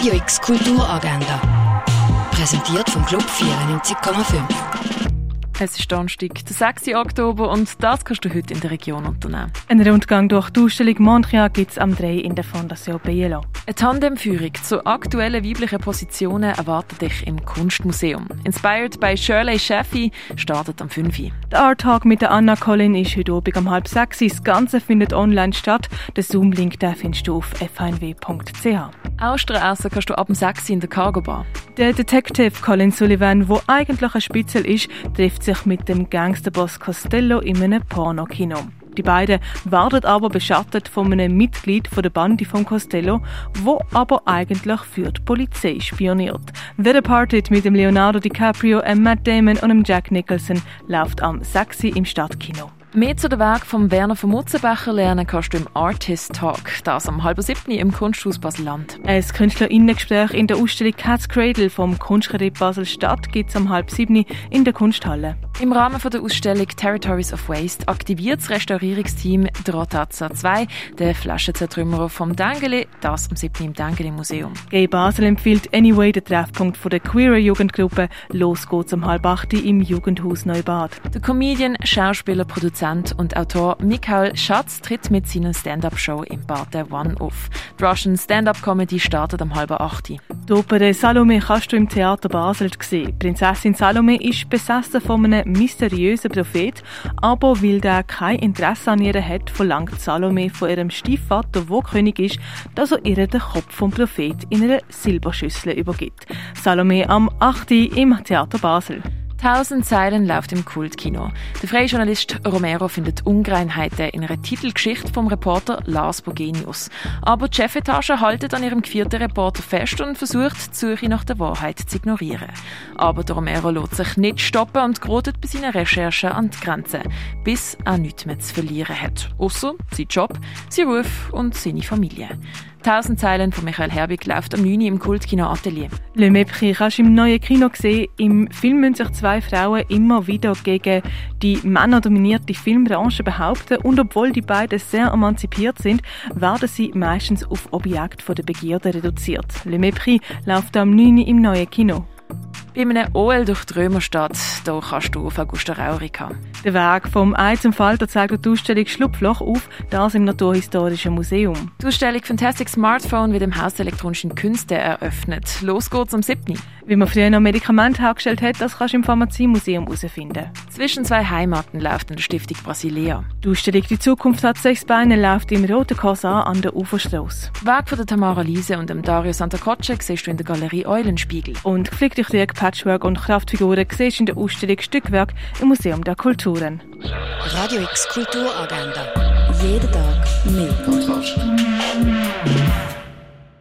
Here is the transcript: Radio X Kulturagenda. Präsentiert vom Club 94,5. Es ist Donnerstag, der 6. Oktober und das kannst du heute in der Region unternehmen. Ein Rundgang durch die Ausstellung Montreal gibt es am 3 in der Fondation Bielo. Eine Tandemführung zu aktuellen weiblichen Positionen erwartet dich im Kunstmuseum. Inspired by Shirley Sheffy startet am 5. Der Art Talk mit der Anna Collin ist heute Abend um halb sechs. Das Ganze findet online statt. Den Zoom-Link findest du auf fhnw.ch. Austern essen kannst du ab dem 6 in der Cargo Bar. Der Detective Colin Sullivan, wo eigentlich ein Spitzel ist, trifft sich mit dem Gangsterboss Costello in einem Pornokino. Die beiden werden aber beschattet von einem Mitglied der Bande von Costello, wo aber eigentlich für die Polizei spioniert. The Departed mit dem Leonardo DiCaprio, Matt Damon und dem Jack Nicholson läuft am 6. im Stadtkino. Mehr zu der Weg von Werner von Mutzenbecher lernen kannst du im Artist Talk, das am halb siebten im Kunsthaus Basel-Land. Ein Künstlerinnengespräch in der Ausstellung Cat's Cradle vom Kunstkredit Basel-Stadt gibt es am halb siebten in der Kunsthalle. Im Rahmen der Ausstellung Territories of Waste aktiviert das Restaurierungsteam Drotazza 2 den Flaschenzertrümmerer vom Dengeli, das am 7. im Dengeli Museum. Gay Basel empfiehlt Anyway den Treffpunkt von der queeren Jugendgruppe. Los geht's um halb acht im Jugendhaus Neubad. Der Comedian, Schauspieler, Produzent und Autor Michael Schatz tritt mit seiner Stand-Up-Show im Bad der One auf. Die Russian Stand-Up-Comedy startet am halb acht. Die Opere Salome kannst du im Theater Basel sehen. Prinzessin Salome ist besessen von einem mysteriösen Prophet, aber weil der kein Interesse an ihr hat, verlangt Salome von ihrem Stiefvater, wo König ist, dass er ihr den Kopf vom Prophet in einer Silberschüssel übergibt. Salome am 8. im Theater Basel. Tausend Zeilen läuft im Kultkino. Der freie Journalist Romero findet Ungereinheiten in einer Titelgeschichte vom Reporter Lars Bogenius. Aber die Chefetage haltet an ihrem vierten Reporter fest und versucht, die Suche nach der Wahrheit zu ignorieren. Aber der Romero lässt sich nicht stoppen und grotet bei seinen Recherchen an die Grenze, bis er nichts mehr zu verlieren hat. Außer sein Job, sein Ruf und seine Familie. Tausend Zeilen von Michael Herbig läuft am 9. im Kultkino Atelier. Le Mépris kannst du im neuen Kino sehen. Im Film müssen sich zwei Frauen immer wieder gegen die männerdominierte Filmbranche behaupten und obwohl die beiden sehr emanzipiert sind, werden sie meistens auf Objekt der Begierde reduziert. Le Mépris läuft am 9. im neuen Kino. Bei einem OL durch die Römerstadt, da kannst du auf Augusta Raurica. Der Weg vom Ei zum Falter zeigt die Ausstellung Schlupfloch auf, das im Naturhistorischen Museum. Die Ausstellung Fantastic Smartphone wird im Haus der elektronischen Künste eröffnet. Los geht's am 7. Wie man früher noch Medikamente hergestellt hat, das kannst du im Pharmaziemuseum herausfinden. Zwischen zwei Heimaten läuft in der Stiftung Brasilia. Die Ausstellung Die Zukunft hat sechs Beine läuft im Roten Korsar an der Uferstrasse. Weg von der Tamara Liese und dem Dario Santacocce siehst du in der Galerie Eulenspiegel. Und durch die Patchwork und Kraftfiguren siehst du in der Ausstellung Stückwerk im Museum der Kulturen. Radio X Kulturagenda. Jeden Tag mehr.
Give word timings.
Radio 0.00 0.14
X 0.14 0.40
Kulturagenda. 0.40 1.42
Präsentiert 2.30 2.88
vom 2.88 3.04
Club 3.04 3.22
94,5. 3.22 4.42
Es 5.60 5.78
ist 5.78 5.92
Donnerstag, 5.92 6.42
der 6.46 6.56
6. 6.56 6.94
Oktober 6.94 7.50
und 7.50 7.68
das 7.82 8.02
kannst 8.02 8.24
du 8.24 8.30
heute 8.30 8.54
in 8.54 8.60
der 8.60 8.70
Region 8.70 9.04
unternehmen. 9.04 9.52
Ein 9.68 9.86
Rundgang 9.86 10.30
durch 10.30 10.48
die 10.48 10.60
Ausstellung 10.60 10.94
Montreal 11.00 11.50
gibt 11.50 11.72
es 11.72 11.78
am 11.78 11.94
3 11.94 12.14
in 12.14 12.34
der 12.34 12.44
Fondation 12.44 12.98
Bielo. 13.00 13.42
Eine 13.66 13.74
Tandemführung 13.74 14.54
zu 14.62 14.86
aktuellen 14.86 15.44
weiblichen 15.44 15.80
Positionen 15.80 16.54
erwartet 16.54 17.02
dich 17.02 17.26
im 17.26 17.44
Kunstmuseum. 17.44 18.26
Inspired 18.44 18.98
by 19.00 19.18
Shirley 19.18 19.58
Sheffy 19.58 20.12
startet 20.34 20.80
am 20.80 20.88
5. 20.88 21.30
Der 21.52 21.60
Art 21.60 21.82
Talk 21.82 22.06
mit 22.06 22.22
der 22.22 22.30
Anna 22.30 22.56
Collin 22.56 22.94
ist 22.94 23.14
heute 23.18 23.32
Abend 23.34 23.54
um 23.54 23.68
halb 23.68 23.86
sechs. 23.86 24.20
Das 24.20 24.42
Ganze 24.42 24.80
findet 24.80 25.12
online 25.12 25.52
statt. 25.52 25.90
Den 26.16 26.24
Zoom-Link 26.24 26.76
findest 26.96 27.28
du 27.28 27.36
auf 27.36 27.50
fhnw.ch. 27.50 29.09
Austern 29.20 29.62
essen 29.62 29.90
kannst 29.90 30.08
du 30.08 30.16
ab 30.16 30.26
dem 30.26 30.34
6 30.34 30.70
in 30.70 30.80
der 30.80 30.88
Cargo 30.88 31.20
Bar. 31.20 31.44
Der 31.76 31.92
Detective 31.92 32.52
Colin 32.62 32.90
Sullivan, 32.90 33.48
wo 33.48 33.60
eigentlich 33.66 34.14
ein 34.14 34.20
Spitzel 34.20 34.66
ist, 34.66 34.88
trifft 35.14 35.42
sich 35.42 35.66
mit 35.66 35.88
dem 35.88 36.08
Gangsterboss 36.08 36.80
Costello 36.80 37.40
in 37.40 37.62
einem 37.62 37.82
Pornokino. 37.84 38.56
Die 38.96 39.02
beiden 39.02 39.40
werden 39.64 40.04
aber 40.04 40.30
beschattet 40.30 40.88
von 40.88 41.12
einem 41.12 41.36
Mitglied 41.36 41.88
der 41.94 42.10
Bande 42.10 42.44
von 42.46 42.64
Costello, 42.64 43.20
wo 43.62 43.80
aber 43.92 44.22
eigentlich 44.26 44.80
für 44.80 45.12
die 45.12 45.20
Polizei 45.20 45.78
spioniert. 45.80 46.52
The 46.78 46.92
Departed 46.92 47.50
mit 47.50 47.66
dem 47.66 47.74
Leonardo 47.74 48.18
DiCaprio, 48.18 48.82
Matt 48.96 49.26
Damon 49.26 49.58
und 49.58 49.68
dem 49.68 49.84
Jack 49.84 50.10
Nicholson 50.10 50.60
läuft 50.88 51.22
am 51.22 51.42
6. 51.44 51.84
im 51.84 52.04
Stadtkino. 52.04 52.70
Mehr 52.92 53.16
zu 53.16 53.28
der 53.28 53.38
Weg 53.38 53.64
von 53.64 53.92
Werner 53.92 54.16
von 54.16 54.30
Mutzenbecher 54.30 54.92
lernen 54.92 55.24
kannst 55.24 55.54
du 55.54 55.58
im 55.58 55.68
Artist 55.74 56.32
Talk, 56.34 56.82
das 56.82 57.06
am 57.06 57.22
halb 57.22 57.40
siebten 57.40 57.70
im 57.70 57.92
Kunsthaus 57.92 58.40
Basel-Land. 58.40 58.98
Ein 59.06 59.22
Künstlerinnengespräch 59.22 60.32
in 60.32 60.48
der 60.48 60.56
Ausstellung 60.56 60.94
Cat's 60.96 61.28
Cradle 61.28 61.70
vom 61.70 62.00
Kunstkredit 62.00 62.58
Basel-Stadt 62.58 63.30
gibt 63.30 63.50
es 63.50 63.56
am 63.56 63.68
halb 63.68 63.92
siebten 63.92 64.24
in 64.50 64.64
der 64.64 64.72
Kunsthalle. 64.72 65.36
Im 65.60 65.72
Rahmen 65.72 66.00
der 66.10 66.22
Ausstellung 66.22 66.66
Territories 66.68 67.34
of 67.34 67.50
Waste 67.50 67.86
aktiviert 67.86 68.40
das 68.40 68.48
Restaurierungsteam 68.48 69.46
Drotazza 69.66 70.30
2 70.32 70.66
den 70.98 71.14
Flaschenzertrümmerer 71.14 72.08
vom 72.08 72.34
Dengeli, 72.34 72.88
das 73.02 73.28
am 73.28 73.36
7. 73.36 73.66
im 73.66 73.74
Dengeli 73.74 74.10
Museum. 74.10 74.54
Gay 74.70 74.86
Basel 74.86 75.26
empfiehlt 75.26 75.74
Anyway 75.74 76.12
den 76.12 76.24
Treffpunkt 76.24 76.78
von 76.78 76.88
der 76.88 77.00
queeren 77.00 77.42
Jugendgruppe. 77.42 78.08
Los 78.30 78.66
geht's 78.70 78.94
um 78.94 79.04
halb 79.04 79.26
acht 79.26 79.52
im 79.52 79.82
Jugendhaus 79.82 80.46
Neubad. 80.46 80.92
Der 81.12 81.20
Comedian, 81.20 81.76
Schauspieler, 81.84 82.46
Produzent 82.46 83.14
und 83.18 83.36
Autor 83.36 83.76
Michael 83.82 84.34
Schatz 84.38 84.80
tritt 84.80 85.10
mit 85.10 85.28
seiner 85.28 85.52
Stand-Up-Show 85.52 86.22
im 86.22 86.40
Bad 86.46 86.72
der 86.72 86.90
One 86.90 87.20
auf. 87.20 87.50
Die 87.78 87.84
Russian 87.84 88.16
Stand-Up-Comedy 88.16 88.98
startet 88.98 89.42
am 89.42 89.54
halb 89.54 89.72
acht. 89.72 90.10
Die 90.50 90.56
Opere 90.56 90.92
Salome 90.92 91.38
kannst 91.38 91.70
du 91.70 91.76
im 91.76 91.88
Theater 91.88 92.28
Basel 92.28 92.70
sehen. 92.80 93.16
Prinzessin 93.20 93.72
Salome 93.72 94.20
ist 94.20 94.50
besessen 94.50 95.00
von 95.00 95.24
einem 95.24 95.52
mysteriösen 95.52 96.28
Prophet, 96.28 96.82
aber 97.22 97.62
weil 97.62 97.80
der 97.80 98.02
kein 98.02 98.40
Interesse 98.40 98.90
an 98.90 99.00
ihr 99.00 99.14
hat, 99.24 99.48
verlangt 99.48 100.00
Salome 100.00 100.50
von 100.50 100.68
ihrem 100.68 100.90
Stiefvater, 100.90 101.68
wo 101.68 101.82
König 101.82 102.18
ist, 102.18 102.40
dass 102.74 102.90
er 102.90 103.04
ihr 103.04 103.28
den 103.28 103.40
Kopf 103.40 103.72
vom 103.72 103.92
Prophet 103.92 104.38
in 104.50 104.64
einer 104.64 104.80
Silberschüssel 104.88 105.74
übergibt. 105.74 106.26
Salome 106.60 107.08
am 107.08 107.30
8. 107.38 107.70
im 107.70 108.18
Theater 108.24 108.58
Basel. 108.58 109.04
Tausend 109.40 109.86
Zeilen 109.86 110.26
läuft 110.26 110.52
im 110.52 110.66
Kultkino. 110.66 111.30
Der 111.62 111.68
freie 111.70 111.86
Journalist 111.86 112.38
Romero 112.46 112.88
findet 112.88 113.24
Ungereinheiten 113.24 114.10
in 114.10 114.22
einer 114.22 114.42
Titelgeschichte 114.42 115.10
vom 115.10 115.28
Reporter 115.28 115.80
Lars 115.86 116.20
Bogenius. 116.20 116.90
Aber 117.22 117.48
die 117.48 117.56
Chefetage 117.56 118.20
haltet 118.20 118.52
an 118.52 118.62
ihrem 118.62 118.84
vierten 118.84 119.22
Reporter 119.22 119.62
fest 119.62 119.98
und 120.02 120.18
versucht, 120.18 120.72
die 120.72 120.76
Suche 120.76 121.08
nach 121.08 121.24
der 121.24 121.38
Wahrheit 121.38 121.78
zu 121.78 121.96
ignorieren. 121.96 122.50
Aber 122.96 123.24
der 123.24 123.34
Romero 123.34 123.70
lässt 123.70 123.94
sich 123.94 124.18
nicht 124.18 124.40
stoppen 124.40 124.82
und 124.82 125.00
grotet 125.00 125.40
bei 125.40 125.48
seinen 125.48 125.70
Recherchen 125.70 126.32
an 126.32 126.50
die 126.50 126.60
Grenze, 126.60 127.00
bis 127.42 127.78
er 127.86 127.96
nichts 127.96 128.26
mehr 128.26 128.38
zu 128.38 128.52
verlieren 128.52 129.00
hat. 129.00 129.30
Außer 129.38 129.72
sein 129.90 130.06
Job, 130.10 130.38
sein 130.68 130.86
Ruf 130.86 131.32
und 131.32 131.54
seine 131.54 131.80
Familie. 131.80 132.28
Tausend 132.82 133.20
Zeilen 133.20 133.52
von 133.52 133.66
Michael 133.66 133.90
Herbig 133.90 134.24
läuft 134.24 134.54
am 134.54 134.62
9. 134.62 134.80
im 134.80 134.98
Kultkino 134.98 135.46
Atelier. 135.46 135.90
Le 136.14 136.28
Mépris 136.28 136.76
kannst 136.78 136.96
du 136.96 137.02
im 137.02 137.14
neuen 137.14 137.38
Kino 137.38 137.68
sehen. 137.74 138.08
Im 138.16 138.50
Film 138.50 138.80
müssen 138.80 138.94
sich 138.94 139.10
zwei 139.12 139.42
Frauen 139.42 139.84
immer 139.90 140.26
wieder 140.26 140.54
gegen 140.64 141.02
die 141.42 141.58
männerdominierte 141.62 142.54
Filmbranche 142.54 143.22
behaupten 143.22 143.76
und 143.82 144.00
obwohl 144.00 144.32
die 144.32 144.40
beiden 144.40 144.78
sehr 144.78 145.08
emanzipiert 145.08 145.76
sind, 145.76 146.00
werden 146.34 146.68
sie 146.68 146.90
meistens 146.94 147.44
auf 147.44 147.70
Objekt 147.70 148.24
der 148.26 148.42
Begierde 148.42 148.94
reduziert. 148.94 149.46
Le 149.66 149.76
Mépris 149.76 150.22
läuft 150.46 150.74
am 150.78 150.96
9. 150.96 151.18
im 151.18 151.42
neuen 151.42 151.68
Kino. 151.68 152.06
Bei 152.74 152.82
einem 152.82 153.14
OL 153.14 153.44
durch 153.44 153.64
die 153.64 153.74
Römerstadt, 153.74 154.38
da 154.64 154.80
kannst 154.80 155.14
du 155.14 155.26
auf 155.26 155.38
Augusta 155.38 155.72
Raurica. 155.72 156.30
Der 156.64 156.74
Weg 156.74 157.08
vom 157.08 157.34
Ei 157.34 157.56
zum 157.56 157.72
Falter 157.72 158.06
zeigt 158.06 158.44
die 158.44 158.50
Ausstellung 158.50 158.86
Schlupfloch 158.86 159.40
auf, 159.40 159.68
das 159.90 160.14
im 160.14 160.24
Naturhistorischen 160.24 161.14
Museum. 161.14 161.70
Die 161.80 161.86
Ausstellung 161.86 162.22
Fantastic 162.22 162.68
Smartphone 162.68 163.32
wird 163.32 163.42
im 163.42 163.60
Haus 163.60 163.74
der 163.74 163.86
elektronischen 163.86 164.34
Künste 164.34 164.74
eröffnet. 164.74 165.62
Los 165.62 165.90
geht's 165.90 166.14
am 166.14 166.22
7. 166.22 166.58
Wie 166.86 166.96
man 166.96 167.08
früher 167.08 167.30
noch 167.30 167.40
Medikamente 167.40 168.02
hergestellt 168.02 168.42
hat, 168.42 168.60
das 168.60 168.78
kannst 168.78 168.94
du 168.94 168.98
im 168.98 169.04
Pharmaziemuseum 169.04 169.84
herausfinden. 169.84 170.46
Zwischen 170.70 171.04
zwei 171.04 171.24
Heimaten 171.24 171.80
läuft 171.80 172.10
in 172.10 172.16
der 172.16 172.22
Stiftung 172.22 172.56
Brasilia. 172.64 173.24
Die 173.44 173.48
Ausstellung 173.48 173.84
Die 173.88 173.98
Zukunft 173.98 174.42
hat 174.44 174.58
sechs 174.58 174.84
Beine 174.84 175.20
läuft 175.20 175.52
im 175.52 175.64
Roten 175.64 175.96
Korsar 175.96 176.46
an 176.46 176.60
der 176.62 176.74
Uferstrasse. 176.74 177.50
Weg 177.62 177.88
von 177.88 177.96
der 177.96 178.06
Tamara 178.06 178.42
Liese 178.42 178.78
und 178.78 178.90
dem 178.90 179.02
Dario 179.02 179.32
Santacocce 179.32 179.96
siehst 180.00 180.26
du 180.26 180.30
in 180.30 180.36
der 180.36 180.46
Galerie 180.46 180.86
Eulenspiegel. 180.86 181.54
Und 181.62 181.90
durch 182.00 182.14
die 182.30 182.46
Patchwork 182.46 183.04
und 183.04 183.20
Kraftfiguren 183.20 183.86
siehst 183.90 184.18
du 184.18 184.22
in 184.22 184.26
der 184.26 184.36
Ausstellung 184.36 184.49
Stückwerk 184.82 185.32
im 185.60 185.68
Museum 185.68 186.04
der 186.04 186.16
Kulturen. 186.16 186.82
Radio 187.54 187.80
X 187.82 188.08
Kulturagenda. 188.08 189.06
Jeden 189.62 189.90
Tag 189.90 190.26
mehr. 190.44 190.70